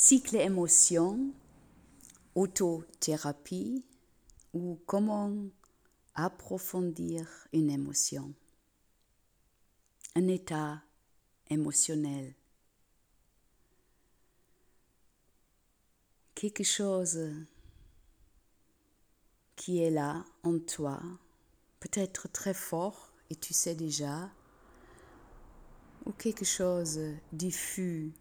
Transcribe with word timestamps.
cycle 0.00 0.36
émotion, 0.36 1.34
autothérapie 2.36 3.84
ou 4.54 4.78
comment 4.86 5.34
approfondir 6.14 7.48
une 7.52 7.68
émotion, 7.68 8.32
un 10.14 10.28
état 10.28 10.84
émotionnel. 11.50 12.36
Quelque 16.36 16.62
chose 16.62 17.18
qui 19.56 19.82
est 19.82 19.90
là 19.90 20.24
en 20.44 20.60
toi, 20.60 21.02
peut-être 21.80 22.28
très 22.28 22.54
fort 22.54 23.12
et 23.30 23.34
tu 23.34 23.52
sais 23.52 23.74
déjà, 23.74 24.30
ou 26.06 26.12
quelque 26.12 26.44
chose 26.44 27.00
diffus 27.32 28.14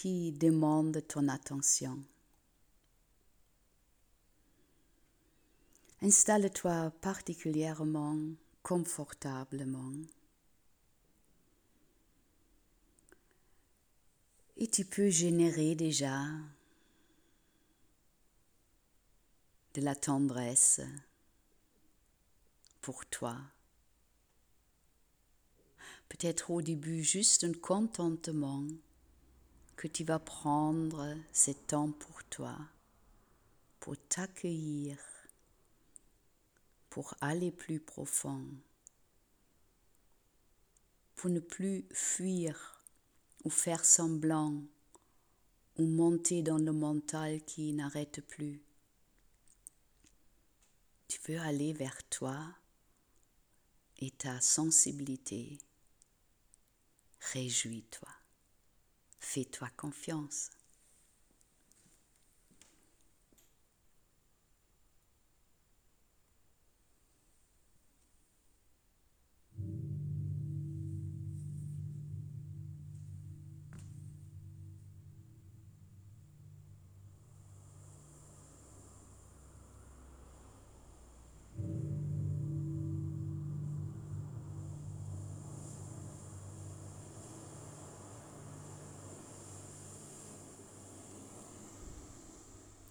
qui 0.00 0.30
demande 0.30 1.04
ton 1.08 1.26
attention. 1.26 1.98
Installe-toi 6.02 6.92
particulièrement 7.00 8.16
confortablement. 8.62 9.90
Et 14.56 14.68
tu 14.68 14.84
peux 14.84 15.08
générer 15.08 15.74
déjà 15.74 16.26
de 19.74 19.80
la 19.80 19.96
tendresse 19.96 20.80
pour 22.82 23.04
toi. 23.06 23.36
Peut-être 26.08 26.52
au 26.52 26.62
début 26.62 27.02
juste 27.02 27.42
un 27.42 27.52
contentement 27.52 28.62
que 29.78 29.86
tu 29.86 30.02
vas 30.02 30.18
prendre 30.18 31.14
ce 31.32 31.52
temps 31.52 31.92
pour 31.92 32.24
toi, 32.24 32.58
pour 33.78 33.96
t'accueillir, 34.08 34.98
pour 36.90 37.14
aller 37.20 37.52
plus 37.52 37.78
profond, 37.78 38.44
pour 41.14 41.30
ne 41.30 41.38
plus 41.38 41.86
fuir 41.92 42.82
ou 43.44 43.50
faire 43.50 43.84
semblant 43.84 44.60
ou 45.76 45.86
monter 45.86 46.42
dans 46.42 46.58
le 46.58 46.72
mental 46.72 47.40
qui 47.44 47.72
n'arrête 47.72 48.20
plus. 48.26 48.60
Tu 51.06 51.20
veux 51.28 51.38
aller 51.38 51.72
vers 51.72 52.02
toi 52.08 52.44
et 53.98 54.10
ta 54.10 54.40
sensibilité. 54.40 55.56
Réjouis-toi. 57.32 58.17
Fais-toi 59.30 59.68
confiance. 59.76 60.48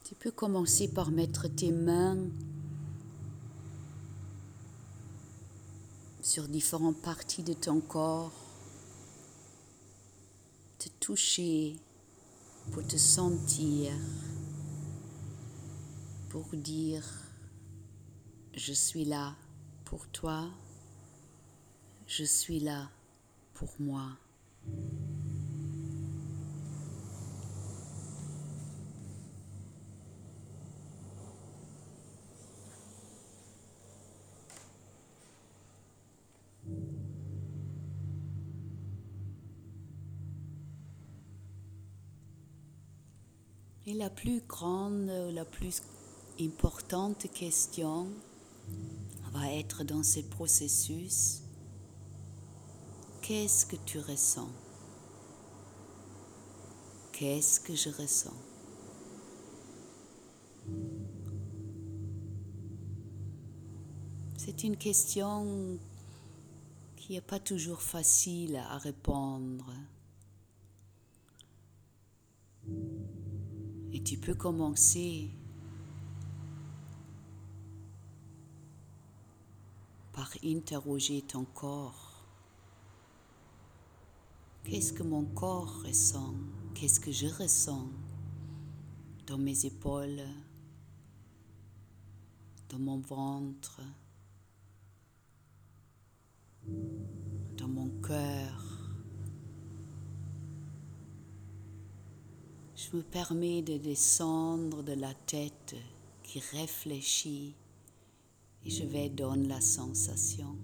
Tu 0.08 0.16
peux 0.16 0.31
commencer 0.31 0.87
par 0.87 1.11
mettre 1.11 1.49
tes 1.49 1.70
mains 1.70 2.30
sur 6.21 6.48
différentes 6.48 7.02
parties 7.02 7.43
de 7.43 7.52
ton 7.52 7.82
corps, 7.82 8.32
te 10.80 10.87
toucher 11.02 11.76
pour 12.71 12.87
te 12.87 12.95
sentir, 12.95 13.92
pour 16.30 16.45
dire 16.53 17.03
je 18.53 18.71
suis 18.71 19.03
là 19.03 19.36
pour 19.83 20.08
toi, 20.08 20.49
je 22.08 22.23
suis 22.23 22.61
là 22.61 22.89
pour 23.53 23.76
moi. 23.77 24.17
La 43.97 44.09
plus 44.11 44.41
grande, 44.47 45.08
la 45.33 45.43
plus 45.43 45.81
importante 46.39 47.27
question 47.33 48.08
va 49.31 49.52
être 49.53 49.83
dans 49.83 50.03
ce 50.03 50.19
processus, 50.19 51.41
qu'est-ce 53.21 53.65
que 53.65 53.75
tu 53.85 53.97
ressens? 53.99 54.49
Qu'est-ce 57.11 57.59
que 57.59 57.75
je 57.75 57.89
ressens? 57.89 58.37
C'est 64.37 64.64
une 64.64 64.77
question 64.77 65.79
qui 66.95 67.14
n'est 67.14 67.21
pas 67.21 67.39
toujours 67.39 67.81
facile 67.81 68.58
à 68.58 68.77
répondre. 68.77 69.73
Et 73.97 74.03
tu 74.03 74.15
peux 74.15 74.35
commencer. 74.35 75.27
Par 80.13 80.31
interroger 80.43 81.23
ton 81.23 81.45
corps. 81.45 82.23
Qu'est-ce 84.65 84.93
que 84.93 85.02
mon 85.02 85.25
corps 85.25 85.81
ressent? 85.83 86.35
Qu'est-ce 86.75 86.99
que 86.99 87.11
je 87.11 87.25
ressens 87.25 87.87
dans 89.25 89.39
mes 89.39 89.65
épaules, 89.65 90.21
dans 92.69 92.77
mon 92.77 92.99
ventre, 92.99 93.81
Je 102.89 102.95
me 102.95 103.03
permets 103.03 103.61
de 103.61 103.77
descendre 103.77 104.81
de 104.81 104.93
la 104.93 105.14
tête 105.25 105.75
qui 106.23 106.39
réfléchit 106.53 107.53
et 108.65 108.70
je 108.70 108.86
vais 108.86 109.09
donner 109.09 109.49
la 109.49 109.59
sensation. 109.59 110.55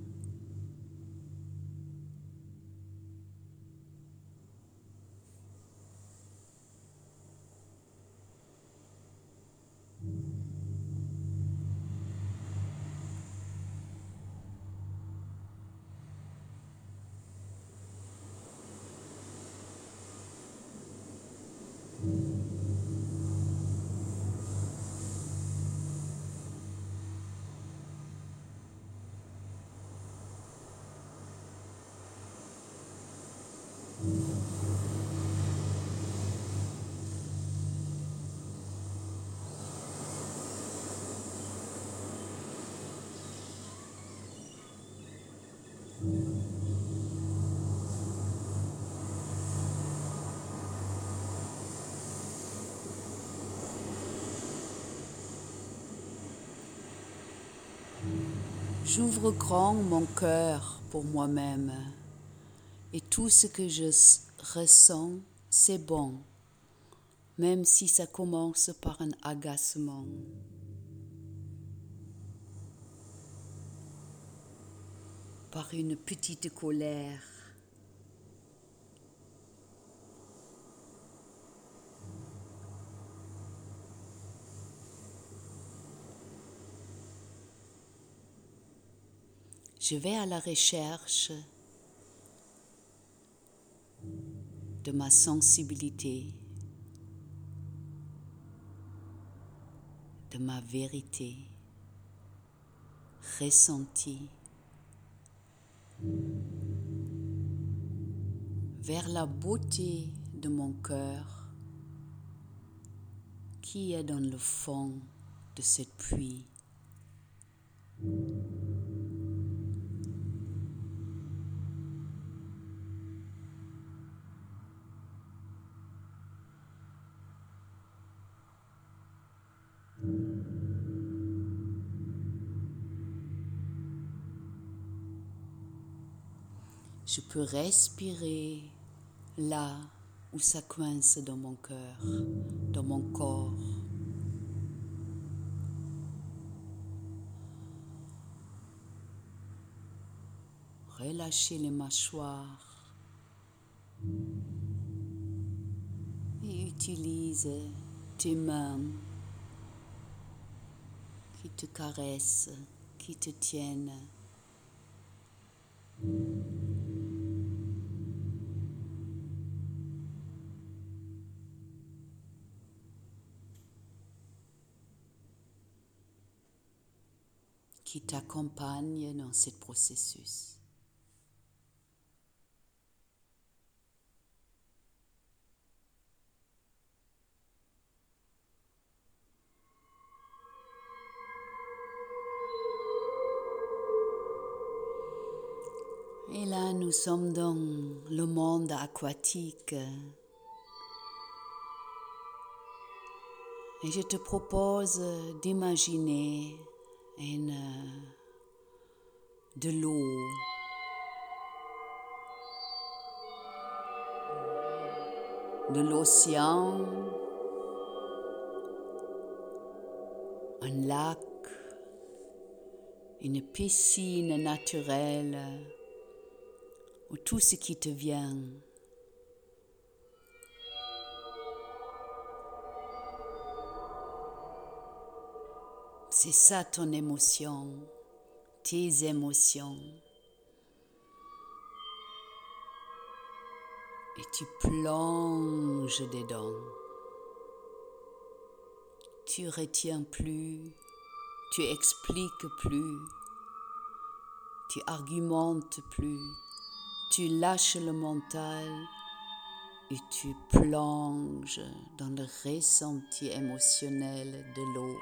J'ouvre 58.96 59.32
grand 59.32 59.74
mon 59.74 60.06
cœur 60.06 60.80
pour 60.92 61.04
moi-même 61.04 61.74
Et 62.94 63.02
tout 63.02 63.28
ce 63.28 63.48
que 63.48 63.68
je 63.68 63.86
ressens, 64.54 65.14
c'est 65.50 65.84
bon, 65.84 66.20
même 67.40 67.66
si 67.66 67.88
ça 67.88 68.06
commence 68.06 68.70
par 68.80 69.02
un 69.02 69.10
agacement. 69.24 70.06
par 75.50 75.72
une 75.74 75.96
petite 75.96 76.52
colère. 76.54 77.33
Je 89.86 89.98
vais 89.98 90.16
à 90.16 90.26
la 90.26 90.40
recherche 90.40 91.34
de 94.86 94.92
ma 94.94 95.10
sensibilité, 95.10 96.28
de 100.32 100.38
ma 100.38 100.62
vérité 100.62 101.36
ressentie. 103.42 104.30
vers 108.84 109.08
la 109.10 109.26
beauté 109.26 110.10
de 110.34 110.48
mon 110.48 110.74
cœur 110.74 111.48
qui 113.62 113.94
est 113.94 114.04
dans 114.04 114.20
le 114.20 114.38
fond 114.38 114.94
de 115.56 115.62
cette 115.62 115.96
puits. 115.96 116.46
Je 137.06 137.20
peux 137.20 137.42
respirer 137.42 138.64
là 139.38 139.76
où 140.32 140.40
ça 140.40 140.62
coince 140.62 141.18
dans 141.20 141.36
mon 141.36 141.56
cœur, 141.56 141.98
dans 142.72 142.84
mon 142.84 143.02
corps. 143.12 143.54
Relâcher 150.98 151.58
les 151.58 151.72
mâchoires 151.72 152.94
et 156.42 156.68
utilise 156.68 157.50
tes 158.18 158.36
mains 158.36 158.80
qui 161.42 161.50
te 161.50 161.66
caressent, 161.66 162.52
qui 162.98 163.16
te 163.18 163.30
tiennent. 163.32 163.92
Qui 177.84 178.02
t'accompagne 178.02 179.16
dans 179.18 179.34
ce 179.34 179.50
processus. 179.50 180.58
Et 196.36 196.46
là, 196.46 196.74
nous 196.74 196.92
sommes 196.92 197.32
dans 197.32 197.54
le 197.54 198.26
monde 198.26 198.72
aquatique. 198.72 199.76
Et 203.84 203.92
je 203.92 204.02
te 204.02 204.18
propose 204.18 205.00
d'imaginer 205.42 206.58
une, 207.18 207.54
de 209.56 209.70
l'eau. 209.70 210.20
de 215.74 215.82
l'océan, 215.82 216.86
un 220.62 220.88
lac, 220.88 221.20
une 223.22 223.42
piscine 223.42 224.44
naturelle, 224.44 225.40
ou 227.10 227.18
tout 227.18 227.40
ce 227.40 227.56
qui 227.56 227.76
te 227.76 227.90
vient. 227.90 228.38
C'est 236.26 236.32
ça 236.32 236.64
ton 236.64 236.94
émotion, 236.94 237.68
tes 238.64 239.04
émotions. 239.04 239.78
Et 244.18 244.22
tu 244.32 244.46
plonges 244.62 246.10
dedans. 246.12 246.54
Tu 249.26 249.50
retiens 249.50 250.04
plus, 250.04 250.62
tu 251.52 251.62
expliques 251.62 252.48
plus, 252.62 253.00
tu 254.70 254.80
argumentes 254.88 255.82
plus, 255.92 256.22
tu 257.12 257.28
lâches 257.28 257.76
le 257.76 257.92
mental 257.92 258.70
et 259.92 259.98
tu 260.10 260.34
plonges 260.52 261.60
dans 261.98 262.16
le 262.16 262.24
ressenti 262.46 263.28
émotionnel 263.28 264.46
de 264.56 264.62
l'eau. 264.74 264.98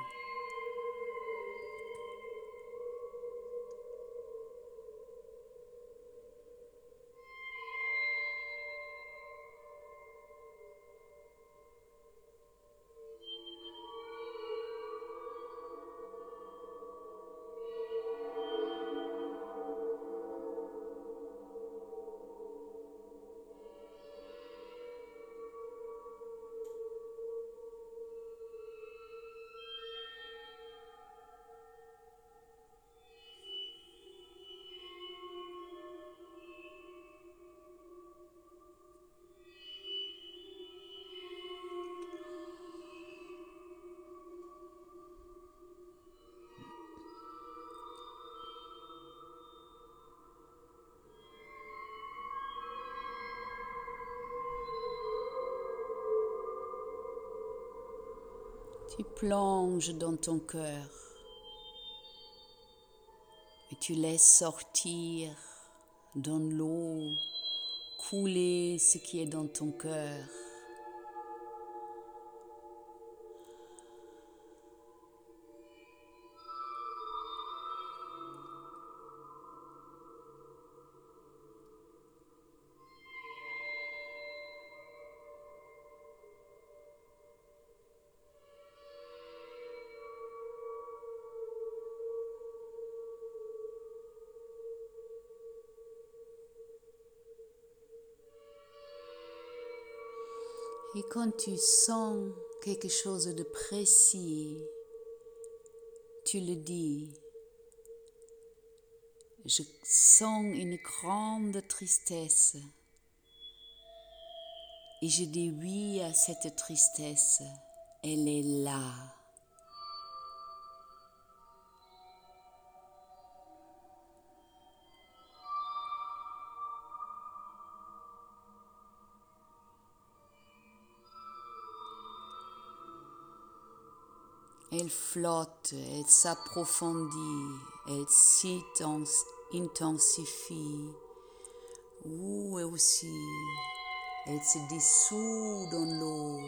Tu 58.97 59.05
plonges 59.05 59.93
dans 59.95 60.17
ton 60.17 60.39
cœur 60.39 60.85
et 63.71 63.75
tu 63.79 63.93
laisses 63.93 64.37
sortir 64.39 65.29
dans 66.13 66.39
l'eau 66.39 66.99
couler 68.09 68.77
ce 68.79 68.97
qui 68.97 69.21
est 69.21 69.25
dans 69.27 69.47
ton 69.47 69.71
cœur. 69.71 70.25
Et 100.93 101.03
quand 101.09 101.31
tu 101.37 101.55
sens 101.57 102.33
quelque 102.61 102.89
chose 102.89 103.27
de 103.27 103.43
précis, 103.43 104.61
tu 106.25 106.41
le 106.41 106.55
dis. 106.55 107.13
Je 109.45 109.63
sens 109.83 110.43
une 110.43 110.75
grande 110.75 111.65
tristesse. 111.69 112.57
Et 115.01 115.07
je 115.07 115.23
dis 115.23 115.49
oui 115.49 116.01
à 116.01 116.13
cette 116.13 116.55
tristesse. 116.57 117.41
Elle 118.03 118.27
est 118.27 118.63
là. 118.63 119.20
Elle 134.73 134.89
flotte, 134.89 135.73
elle 135.73 136.07
s'approfondit, 136.07 137.59
elle 137.89 138.05
s'intensifie. 138.07 139.75
Ou 142.05 142.57
aussi, 142.57 143.13
elle 144.27 144.41
se 144.41 144.59
dissout 144.69 145.67
dans 145.71 145.83
l'eau. 145.99 146.39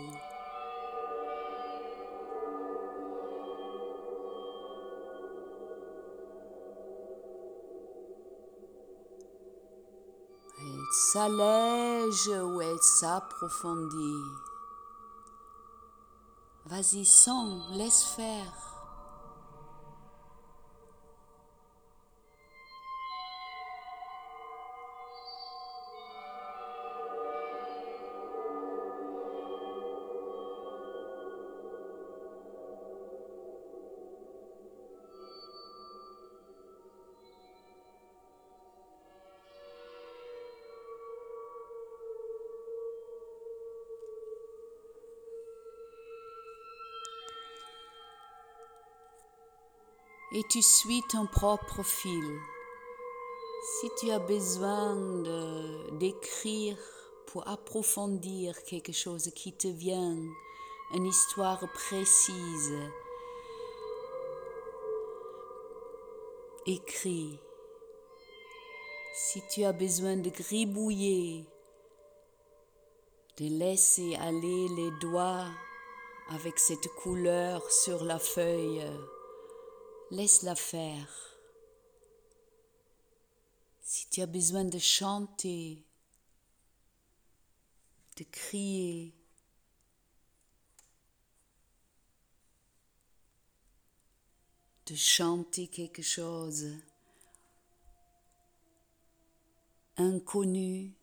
Elle 10.60 10.94
s'allège 11.12 12.30
ou 12.30 12.62
elle 12.62 12.80
s'approfondit. 12.80 14.52
Vas-y, 16.65 17.05
sens, 17.05 17.62
laisse 17.72 18.03
faire. 18.03 18.73
Et 50.34 50.44
tu 50.44 50.62
suis 50.62 51.04
ton 51.04 51.28
propre 51.28 51.84
fil. 51.84 52.40
Si 53.80 53.90
tu 53.98 54.12
as 54.12 54.20
besoin 54.20 54.96
d'écrire 55.94 56.78
pour 57.28 57.48
approfondir 57.48 58.62
quelque 58.63 58.92
chose 58.92 59.32
qui 59.36 59.54
te 59.54 59.68
vient, 59.68 60.18
une 60.94 61.06
histoire 61.06 61.63
précise, 61.74 62.74
écris. 66.66 67.40
Si 69.16 69.42
tu 69.50 69.63
as 69.63 69.74
besoin 69.74 70.18
de 70.18 70.30
gribouiller, 70.30 71.46
de 73.38 73.46
laisser 73.46 74.16
aller 74.16 74.68
les 74.70 74.92
doigts 75.00 75.48
avec 76.30 76.58
cette 76.60 76.88
couleur 76.90 77.72
sur 77.72 78.04
la 78.04 78.20
feuille, 78.20 78.84
laisse-la 80.13 80.55
faire. 80.55 81.10
Si 83.82 84.08
tu 84.10 84.22
as 84.22 84.27
besoin 84.27 84.63
de 84.63 84.77
chanter, 84.77 85.84
de 88.17 88.24
crier, 88.24 89.15
de 94.86 94.96
chanter 94.96 95.67
quelque 95.67 96.03
chose 96.03 96.67
inconnu, 99.98 100.93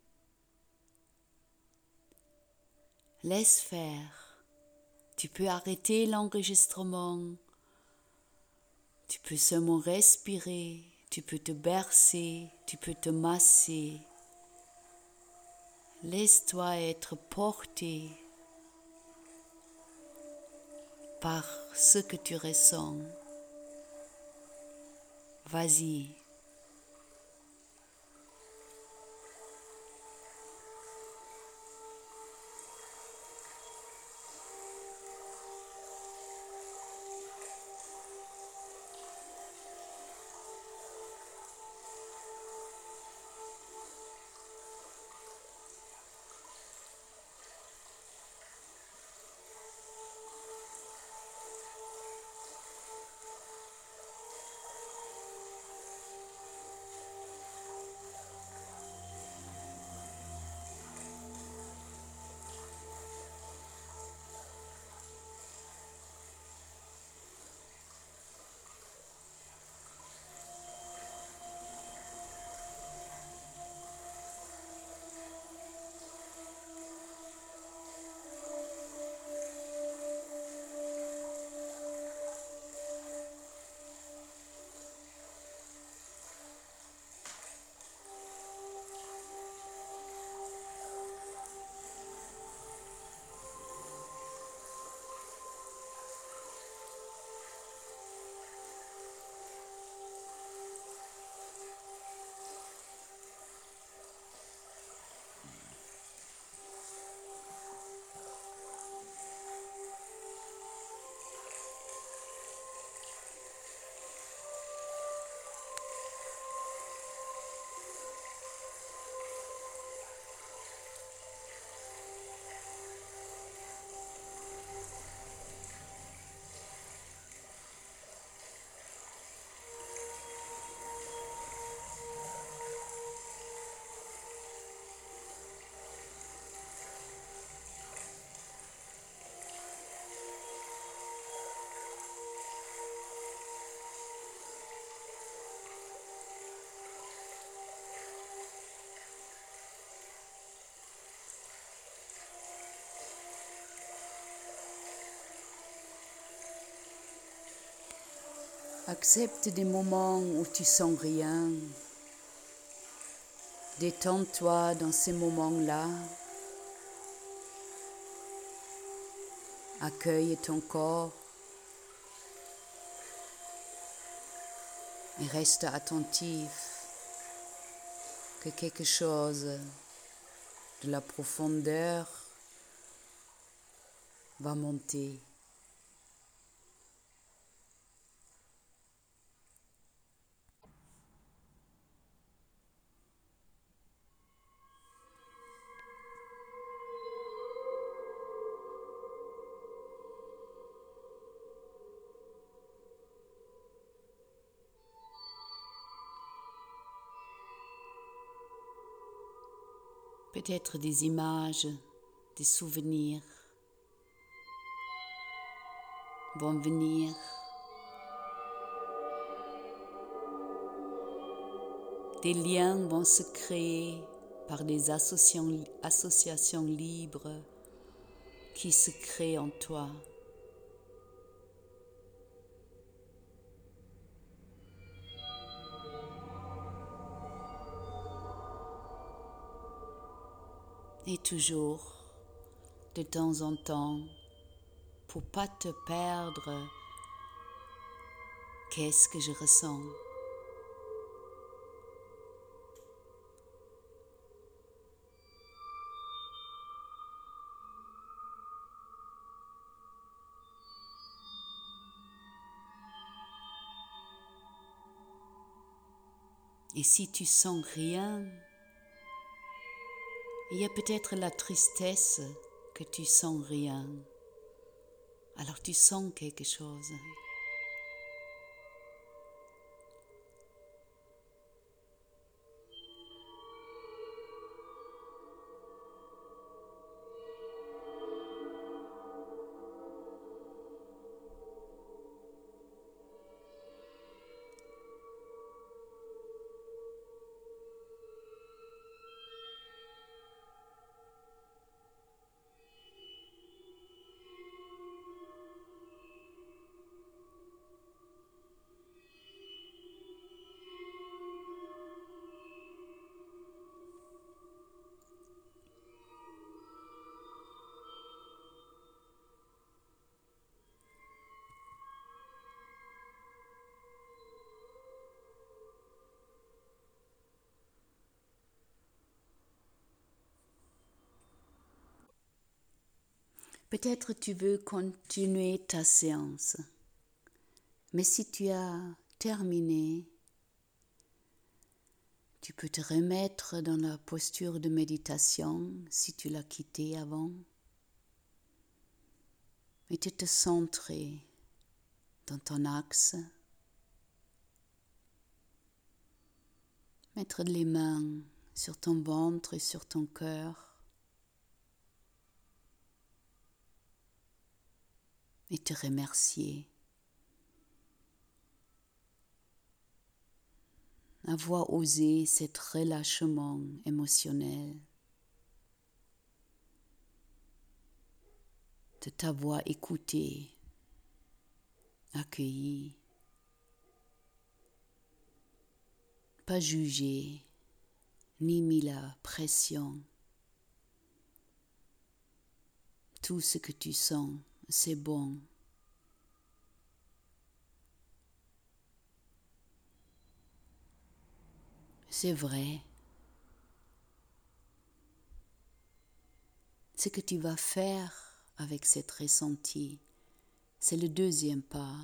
laisse 3.25 3.61
faire. 3.61 4.45
Tu 5.17 5.29
peux 5.29 5.49
arrêter 5.49 6.07
l'enregistrement 6.07 7.37
tu 9.11 9.19
peux 9.19 9.37
seulement 9.37 9.79
respirer, 9.79 10.85
tu 11.11 11.21
peux 11.21 11.41
te 11.41 11.51
bercer, 11.51 12.49
tu 12.65 12.77
peux 12.77 12.95
te 12.95 13.11
masser. 13.11 14.01
Laisse-toi 16.05 16.77
être 16.77 17.17
porté 17.17 18.09
par 21.21 21.45
ce 21.75 21.99
que 21.99 22.15
tu 22.15 22.37
ressens. 22.37 22.99
Vas-y. 25.47 26.20
Accepte 158.91 159.49
des 159.51 159.65
moments 159.65 160.19
où 160.19 160.45
tu 160.53 160.65
sens 160.65 160.99
rien. 160.99 161.49
Détends-toi 163.79 164.75
dans 164.75 164.91
ces 164.91 165.13
moments-là. 165.13 165.87
Accueille 169.81 170.37
ton 170.39 170.59
corps 170.61 171.13
et 175.21 175.27
reste 175.29 175.63
attentif 175.63 176.51
que 178.41 178.49
quelque 178.49 178.83
chose 178.83 179.61
de 180.83 180.91
la 180.91 181.01
profondeur 181.01 182.09
va 184.41 184.57
monter. 184.57 185.21
Peut-être 210.41 210.79
des 210.79 211.05
images, 211.05 211.67
des 212.37 212.45
souvenirs 212.45 213.21
vont 216.37 216.59
venir. 216.61 217.11
Des 222.23 222.33
liens 222.33 222.77
vont 222.87 223.05
se 223.05 223.23
créer 223.23 224.03
par 224.49 224.65
des 224.65 224.91
associations, 224.91 226.63
libres 226.63 227.37
qui 228.55 228.73
se 228.73 228.91
créent 228.91 229.39
en 229.39 229.51
toi. 229.51 229.89
Et 241.13 241.19
toujours, 241.19 241.81
de 242.95 243.03
temps 243.03 243.41
en 243.41 243.57
temps, 243.57 243.99
pour 245.09 245.23
pas 245.23 245.49
te 245.49 245.67
perdre, 245.85 246.69
qu'est-ce 248.71 249.09
que 249.09 249.19
je 249.19 249.33
ressens? 249.33 249.81
Et 266.77 266.85
si 266.85 267.11
tu 267.11 267.25
sens 267.25 267.65
rien, 267.75 268.25
il 270.53 270.61
y 270.61 270.65
a 270.65 270.69
peut-être 270.69 271.15
la 271.17 271.31
tristesse 271.31 272.21
que 272.75 272.85
tu 272.85 273.05
sens 273.05 273.45
rien. 273.47 273.87
Alors 275.37 275.61
tu 275.63 275.73
sens 275.73 276.13
quelque 276.15 276.45
chose. 276.45 276.91
Peut-être 333.71 334.13
tu 334.13 334.33
veux 334.33 334.59
continuer 334.59 335.61
ta 335.61 335.85
séance, 335.85 336.57
mais 337.93 338.03
si 338.03 338.29
tu 338.29 338.49
as 338.49 338.81
terminé, 339.21 340.05
tu 342.41 342.53
peux 342.53 342.69
te 342.69 342.81
remettre 342.81 343.61
dans 343.61 343.77
la 343.77 343.97
posture 343.97 344.59
de 344.59 344.69
méditation 344.69 345.71
si 345.89 346.13
tu 346.15 346.31
l'as 346.31 346.43
quitté 346.43 346.99
avant 346.99 347.31
et 349.89 349.99
tu 349.99 350.11
te 350.11 350.27
centrer 350.27 351.23
dans 352.27 352.39
ton 352.39 352.65
axe. 352.65 353.15
Mettre 357.15 357.45
les 357.45 357.65
mains 357.65 358.21
sur 358.53 358.77
ton 358.77 359.01
ventre 359.01 359.55
et 359.55 359.61
sur 359.61 359.87
ton 359.87 360.07
cœur. 360.07 360.70
Et 365.51 365.59
te 365.59 365.75
remercier. 365.75 366.67
Avoir 371.27 371.71
osé 371.73 372.25
cet 372.25 372.57
relâchement 372.59 373.61
émotionnel, 373.85 374.77
de 379.03 379.11
t'avoir 379.11 379.61
écouté, 379.67 380.57
accueilli, 382.15 382.97
pas 386.47 386.61
jugé, 386.61 387.45
ni 388.41 388.63
mis 388.63 388.81
la 388.81 389.17
pression. 389.23 390.01
Tout 393.23 393.41
ce 393.41 393.59
que 393.59 393.73
tu 393.73 393.93
sens 393.93 394.33
c'est 394.71 394.95
bon. 394.95 395.39
C'est 402.09 402.33
vrai. 402.33 402.81
Ce 406.97 407.09
que 407.09 407.21
tu 407.21 407.39
vas 407.39 407.57
faire 407.57 408.13
avec 408.59 408.85
cette 408.85 409.11
ressenti, 409.11 409.99
c'est 410.79 410.97
le 410.97 411.09
deuxième 411.09 411.63
pas. 411.63 411.97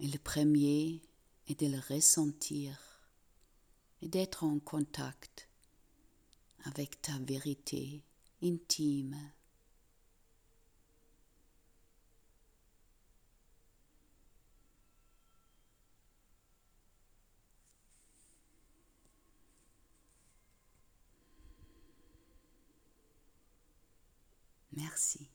Et 0.00 0.08
le 0.08 0.18
premier 0.18 1.00
est 1.48 1.60
de 1.60 1.66
le 1.66 1.80
ressentir 1.94 2.78
et 4.02 4.08
d'être 4.08 4.44
en 4.44 4.58
contact 4.58 5.48
avec 6.64 7.00
ta 7.00 7.18
vérité 7.20 8.02
intime. 8.42 9.16
Merci. 24.76 25.28